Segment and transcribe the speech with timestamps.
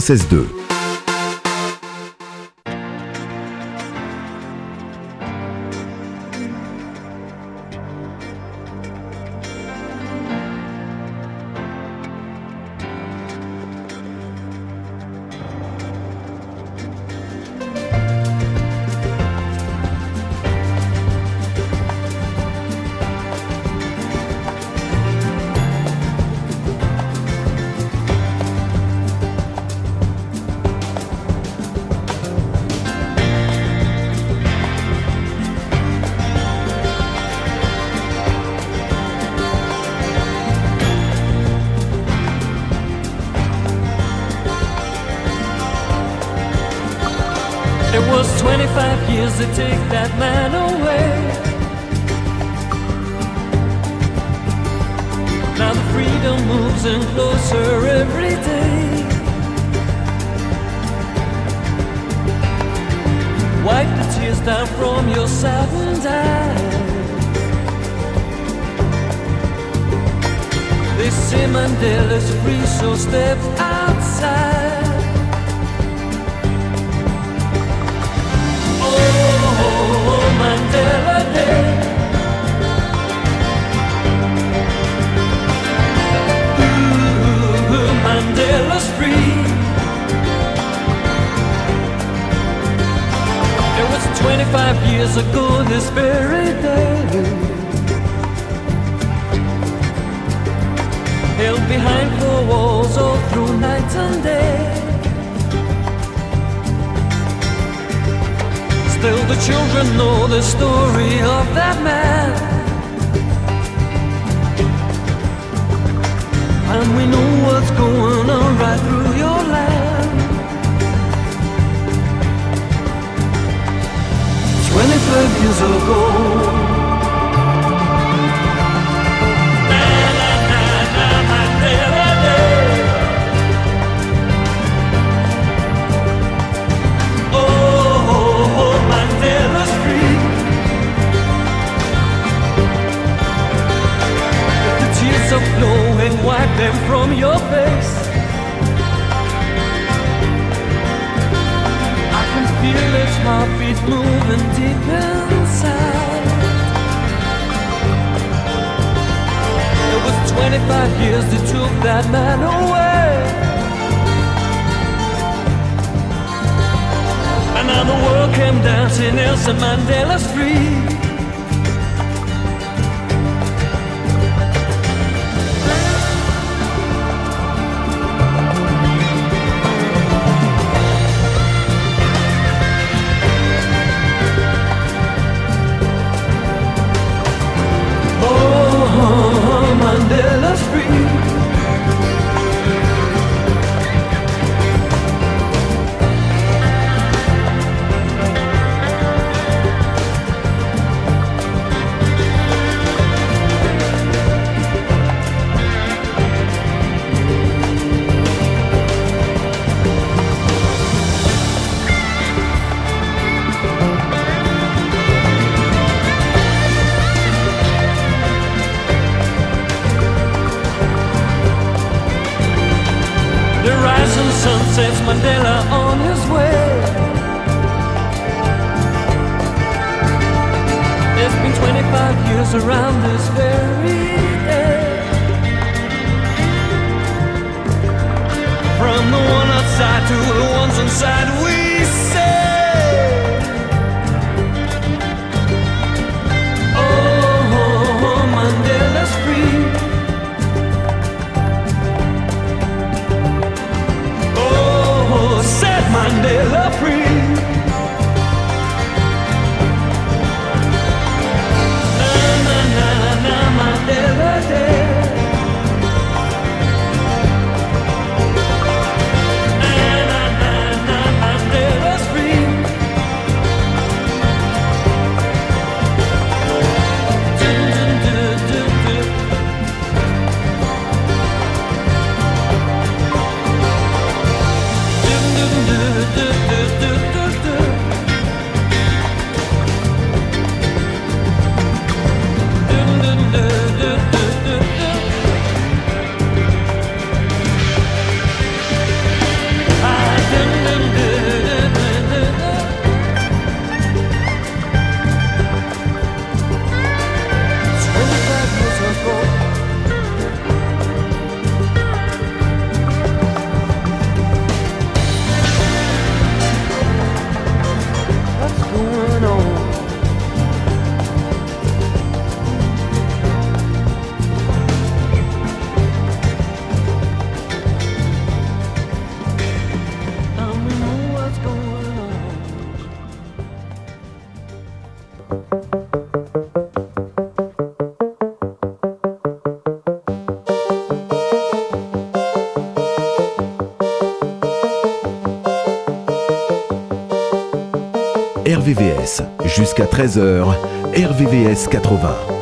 [0.00, 0.65] 96.2.
[49.36, 51.10] to take that man away.
[55.58, 59.04] Now the freedom moves in closer every day.
[63.66, 66.76] Wipe the tears down from your saddened eyes.
[70.96, 73.75] They say Mandela's free, so step outside.
[94.26, 97.06] 25 years ago this very day.
[101.36, 104.75] Held behind four walls all through night and day.
[109.06, 112.35] Still the children know the story of that man
[223.76, 226.56] The rising sun sets Mandela on his way.
[231.22, 234.00] It's been 25 years around this very
[234.48, 234.96] day.
[238.78, 241.65] From the one outside to the ones inside, we
[349.76, 350.54] Jusqu'à 13h,
[350.94, 352.35] RVVS 80.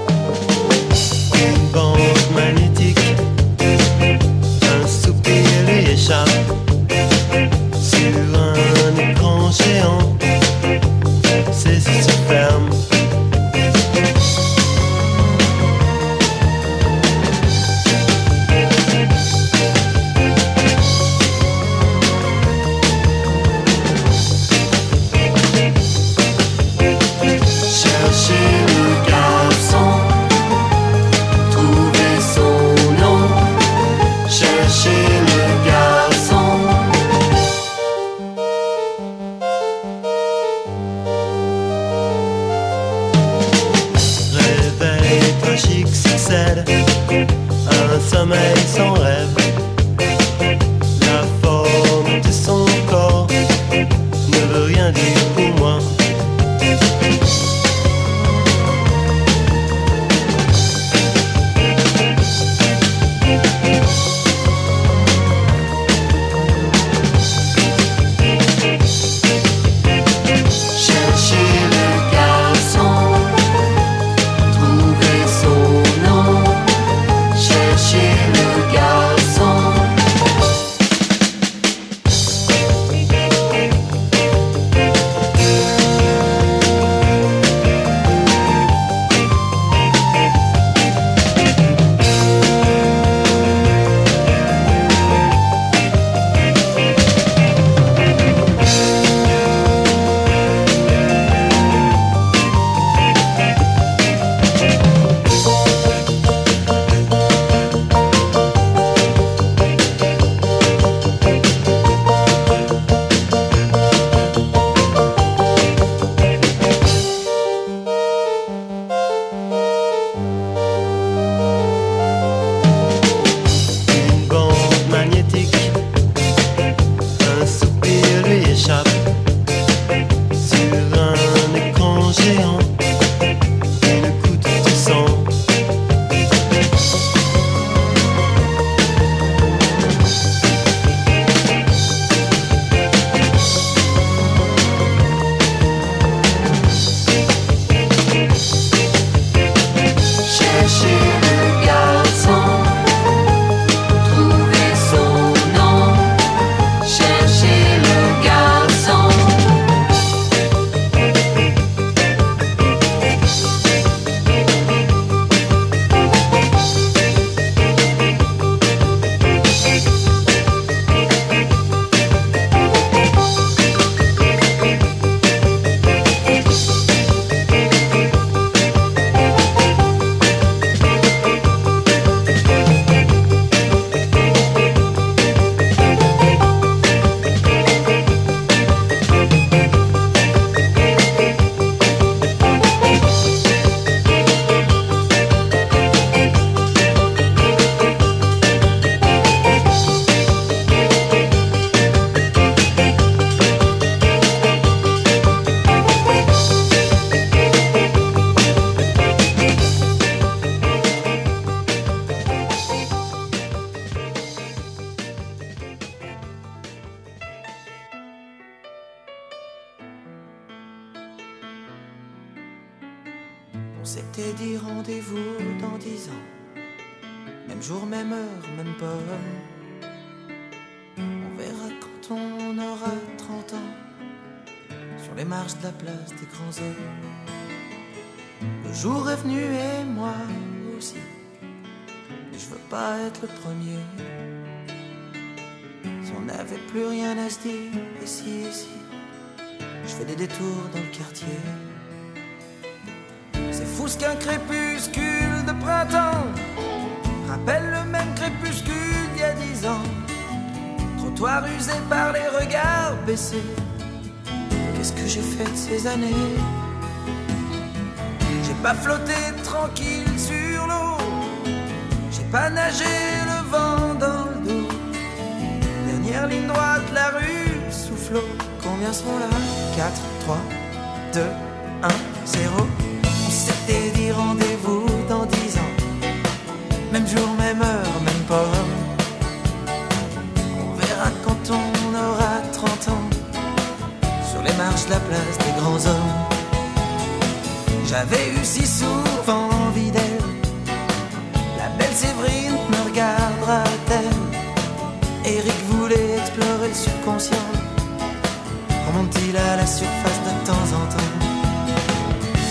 [308.87, 311.11] Remonte-t-il à la surface de temps en temps?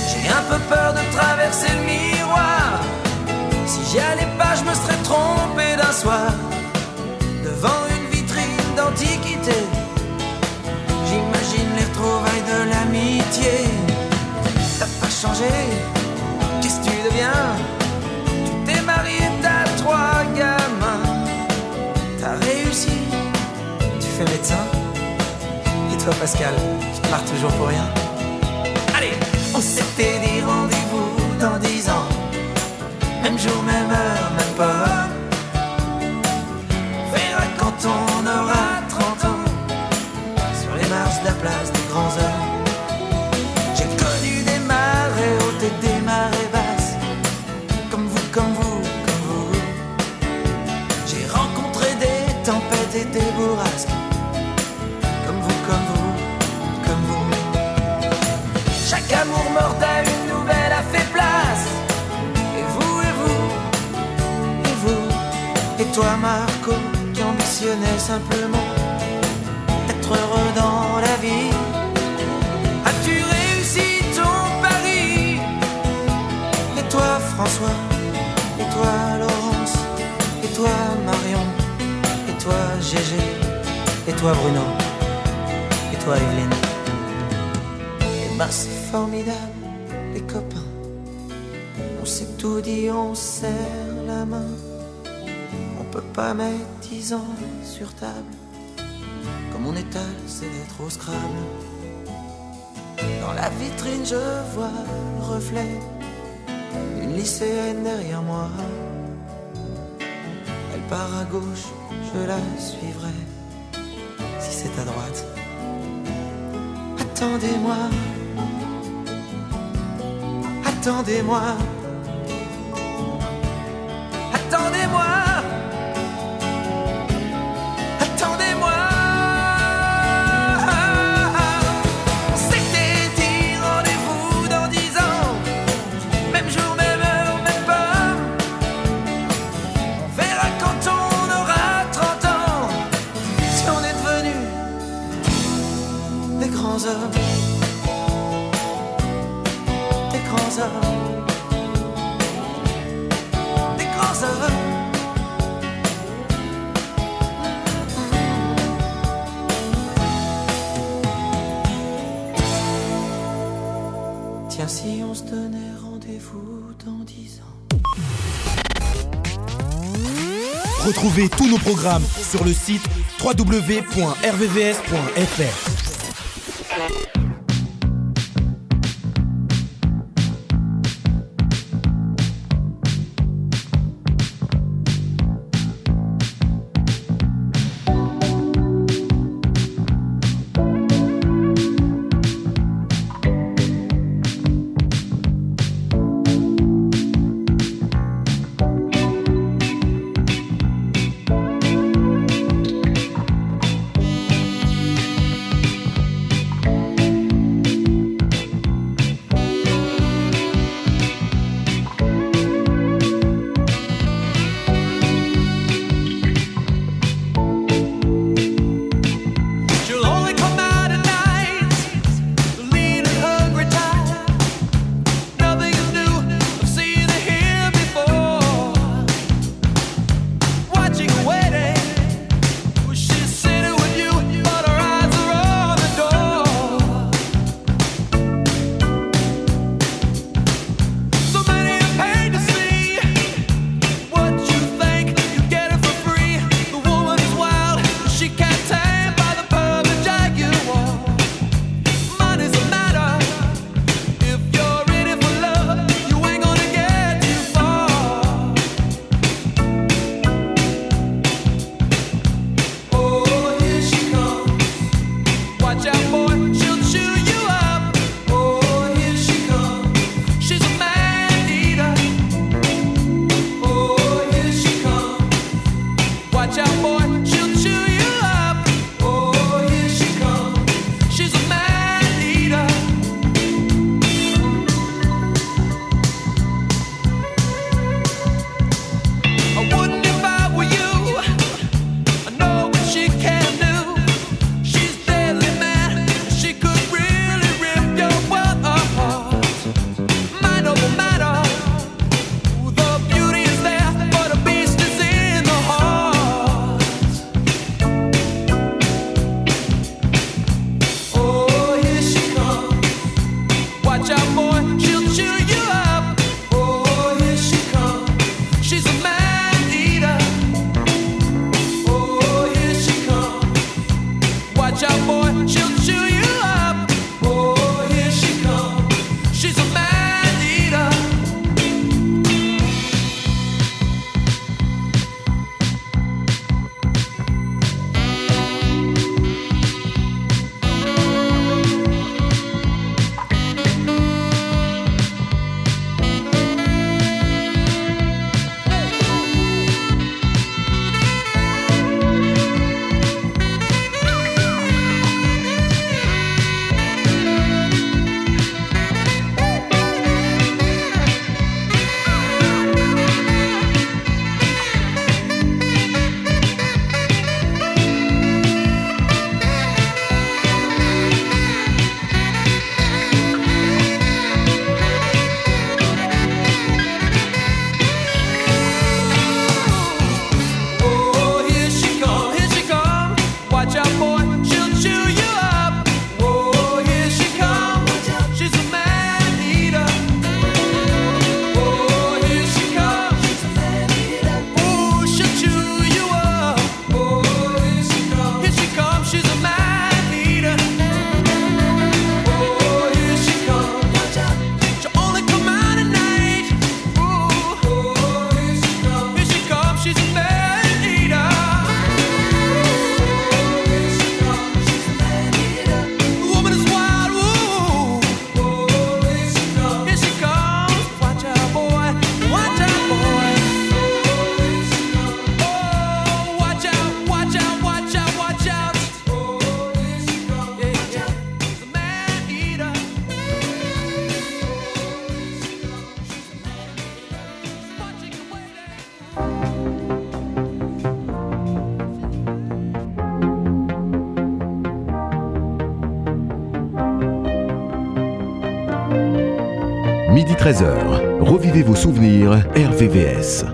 [0.07, 2.79] J'ai un peu peur de traverser le miroir.
[3.65, 6.31] Si j'y allais pas, je me serais trompé d'un soir.
[7.43, 9.57] Devant une vitrine d'antiquité.
[11.07, 13.55] J'imagine les retrouvailles de l'amitié.
[14.77, 15.51] T'as pas changé,
[16.61, 17.83] qu'est-ce que tu deviens?
[24.25, 24.63] Médecin.
[25.93, 26.53] Et toi, Pascal,
[26.93, 27.88] tu pars toujours pour rien.
[28.95, 29.13] Allez,
[29.53, 32.07] on s'était dit rendez-vous dans dix ans.
[33.23, 35.07] Même jour, même heure, même pas.
[36.99, 39.43] On verra quand on aura 30 ans.
[40.62, 42.33] Sur les marches de la place des grands hommes.
[67.97, 68.67] Simplement
[69.89, 71.51] être heureux dans la vie.
[72.86, 75.39] As-tu réussi ton pari?
[76.77, 77.77] Et toi, François?
[78.60, 79.75] Et toi, Laurence?
[80.43, 80.75] Et toi,
[81.06, 81.45] Marion?
[82.29, 83.23] Et toi, Gégé?
[84.08, 84.62] Et toi, Bruno?
[85.93, 86.56] Et toi, Evelyne?
[88.01, 89.38] Et ben, c'est formidable,
[90.13, 90.69] les copains.
[92.01, 93.49] On s'est tout dit, on serre
[94.06, 94.49] la main.
[95.79, 98.34] On peut pas mettre sur table.
[99.51, 101.17] Comme mon étal, c'est d'être au Scrabble.
[103.21, 104.15] Dans la vitrine, je
[104.53, 104.69] vois
[105.17, 105.79] le reflet
[106.95, 108.49] d'une lycéenne derrière moi.
[110.73, 111.65] Elle part à gauche,
[112.13, 113.17] je la suivrai.
[114.39, 115.25] Si c'est à droite.
[116.99, 117.77] Attendez-moi.
[120.65, 121.58] Attendez-moi.
[165.13, 167.78] On se donnait rendez-vous dans dix ans.
[170.86, 172.82] Retrouvez tous nos programmes sur le site
[173.23, 174.13] www.rvvs.fr.
[453.24, 453.52] RVVS.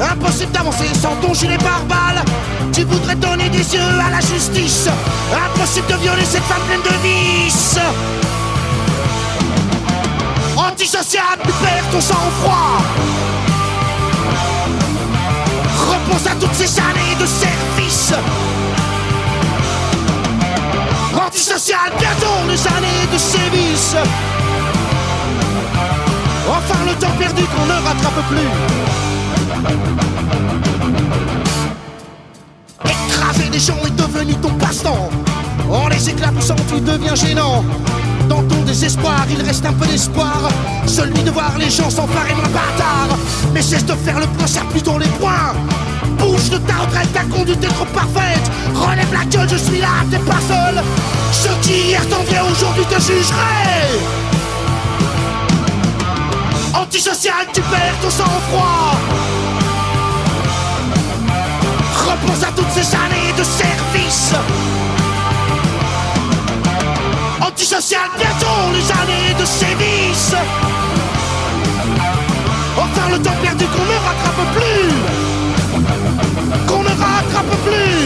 [0.00, 2.24] Impossible d'avancer sans ton gilet pare-balles.
[2.72, 4.88] Tu voudrais donner des yeux à la justice.
[5.32, 7.78] Impossible de violer cette femme pleine de vices.
[10.56, 12.80] Antisocial, tu perds ton sang-froid.
[15.90, 18.12] Repense à toutes ces années de service
[21.14, 23.96] Antisocial, bientôt les années de sévices
[26.48, 29.09] Enfin le temps perdu qu'on ne rattrape plus
[32.84, 35.10] Écraser les gens est devenu ton passe-temps
[35.70, 37.64] En les éclaboussant tu deviens gênant
[38.28, 40.48] dans ton désespoir, il reste un peu d'espoir.
[40.86, 43.18] Celui de voir les gens s'emparer moins bâtard.
[43.52, 45.52] Mais cesse de faire le point, serre plutôt les poings.
[46.16, 48.48] Bouge de ta retraite, ta conduite est trop parfaite.
[48.72, 50.80] Relève la gueule, je suis là, t'es pas seul.
[51.32, 52.02] Ceux qui hier
[52.52, 53.98] aujourd'hui te jugeraient.
[56.74, 58.96] Antisocial, tu perds ton sang-froid.
[62.22, 64.32] Repense à toutes ces années de service.
[67.40, 70.34] Antisocial, bientôt les années de sévices.
[72.76, 74.90] Enfin le temps perdu qu'on ne rattrape plus.
[76.66, 77.99] Qu'on ne rattrape plus.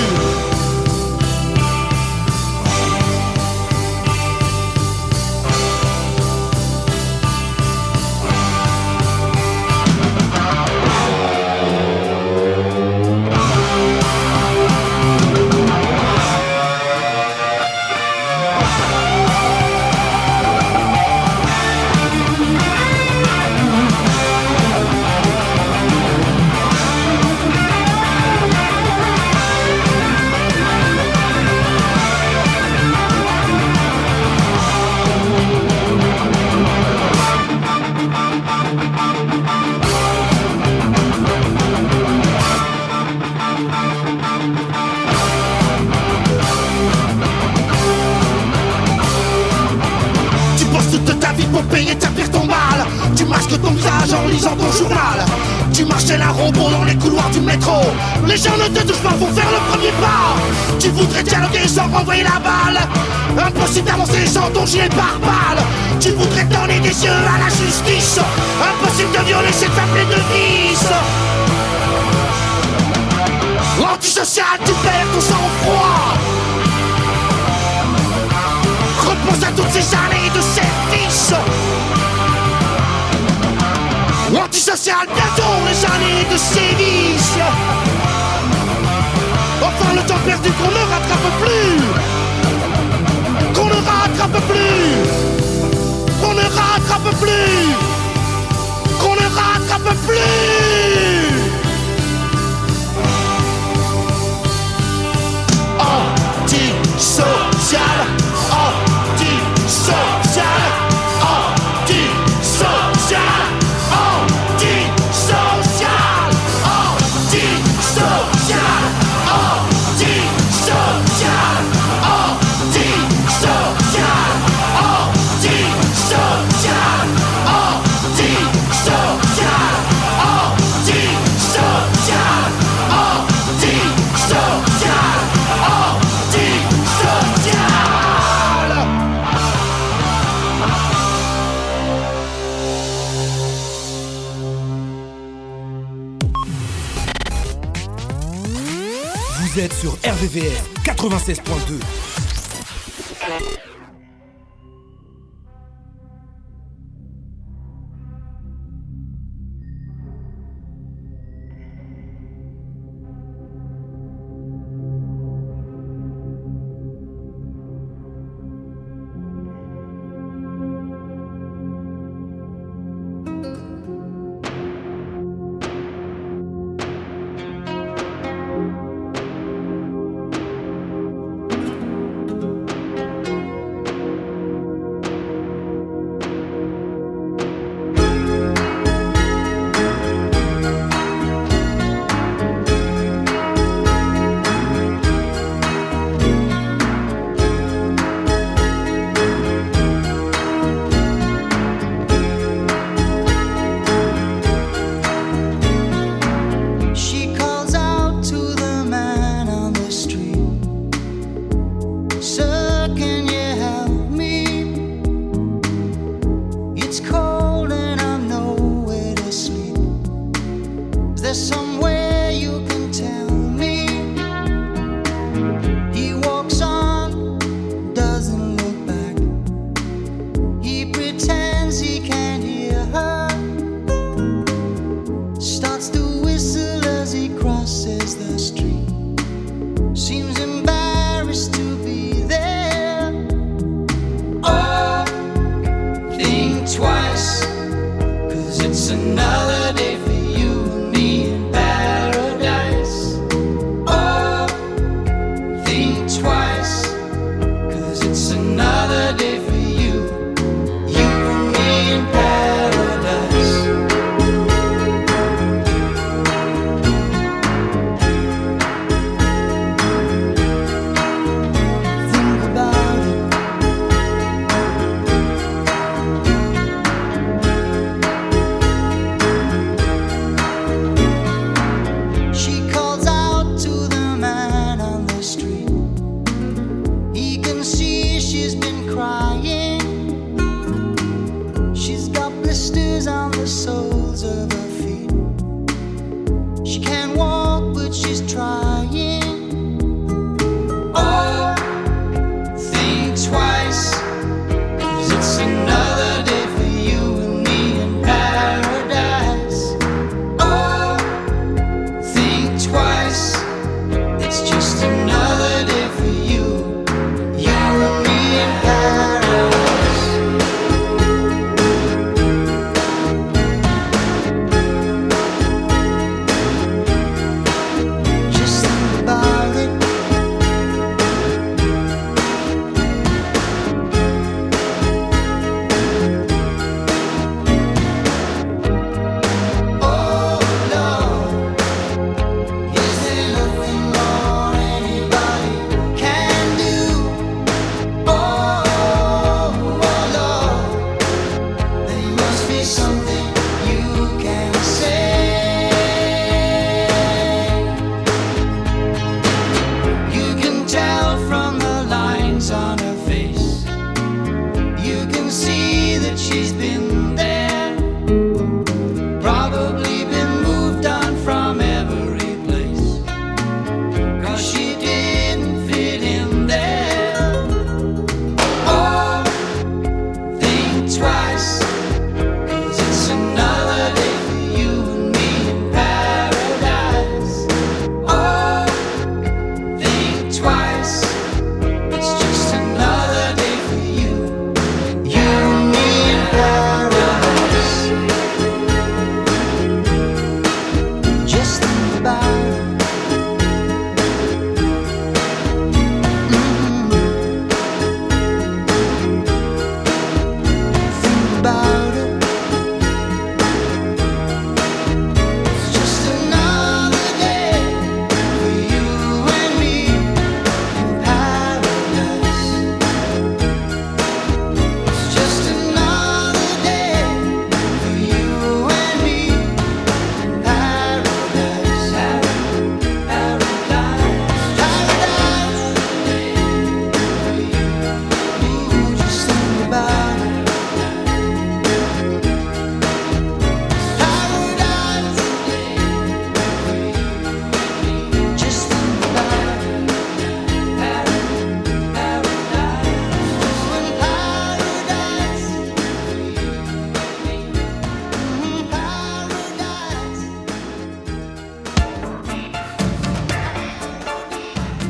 [54.34, 55.18] Lisant ton journal.
[55.72, 57.80] Tu tel un robot dans les couloirs du métro.
[58.26, 60.34] Les gens ne te touchent pas pour faire le premier pas.
[60.78, 62.80] Tu voudrais dialoguer sans renvoyer la balle.
[63.38, 65.64] Impossible d'avancer sans ton gilet pare-balles
[65.98, 68.18] Tu voudrais donner des yeux à la justice.
[68.70, 70.94] Impossible de violer cette femme pleine de vices.
[73.92, 76.14] Antisocial, tu perds ton sang-froid.
[79.06, 81.34] Repense à toutes ces années de service
[84.84, 87.38] Antisocial, bientôt les années de sévices.
[89.62, 91.80] Enfin le temps perdu Qu'on ne rattrape plus.
[93.54, 95.43] Qu'on ne rattrape plus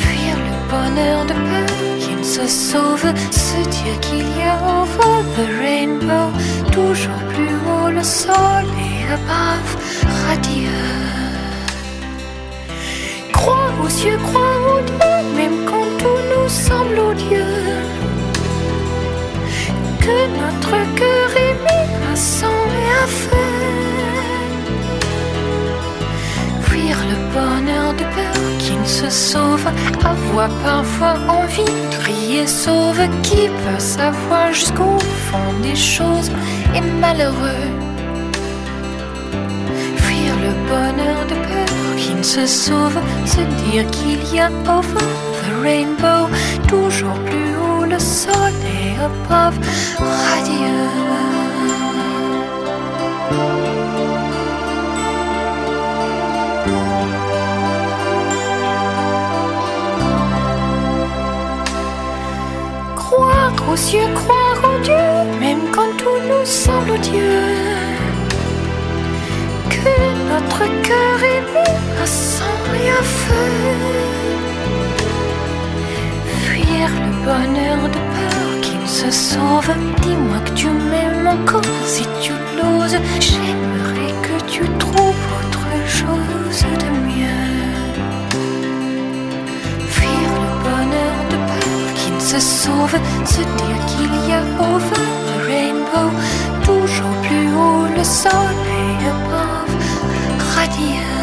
[0.00, 1.64] Fuir le bonheur de peu,
[1.98, 4.82] qu'il se sauve, ce Dieu qu'il y a en
[5.36, 6.30] the rainbow,
[6.70, 9.72] toujours plus haut le sol et above,
[10.26, 10.92] radieux.
[13.32, 17.60] Crois aux cieux, crois aux dieux, même quand tout nous semble odieux.
[20.04, 23.91] Que notre cœur est mis à sang et à feu.
[29.02, 29.66] Se sauve,
[30.04, 36.30] avoir parfois envie de crier sauve, qui peut savoir jusqu'au fond des choses
[36.74, 37.68] est malheureux?
[39.96, 45.06] Fuir le bonheur de peur qui ne se sauve, se dire qu'il y a over
[45.40, 46.28] the rainbow,
[46.68, 49.58] toujours plus haut le soleil above,
[49.98, 51.41] radieux.
[63.72, 67.40] Aux croire en Dieu, même quand tout nous semble odieux.
[69.70, 69.94] Que
[70.32, 73.50] notre cœur est mis à sang et à feu.
[76.44, 79.70] Fuir le bonheur de peur qui ne se sauve.
[80.02, 82.98] Dis-moi que tu m'aimes encore si tu l'oses.
[83.20, 87.61] J'aimerais que tu trouves autre chose de mieux.
[92.32, 96.08] se sauve, se dire qu'il y a over the rainbow,
[96.64, 99.76] toujours plus haut le soleil above,
[100.56, 101.21] radieux.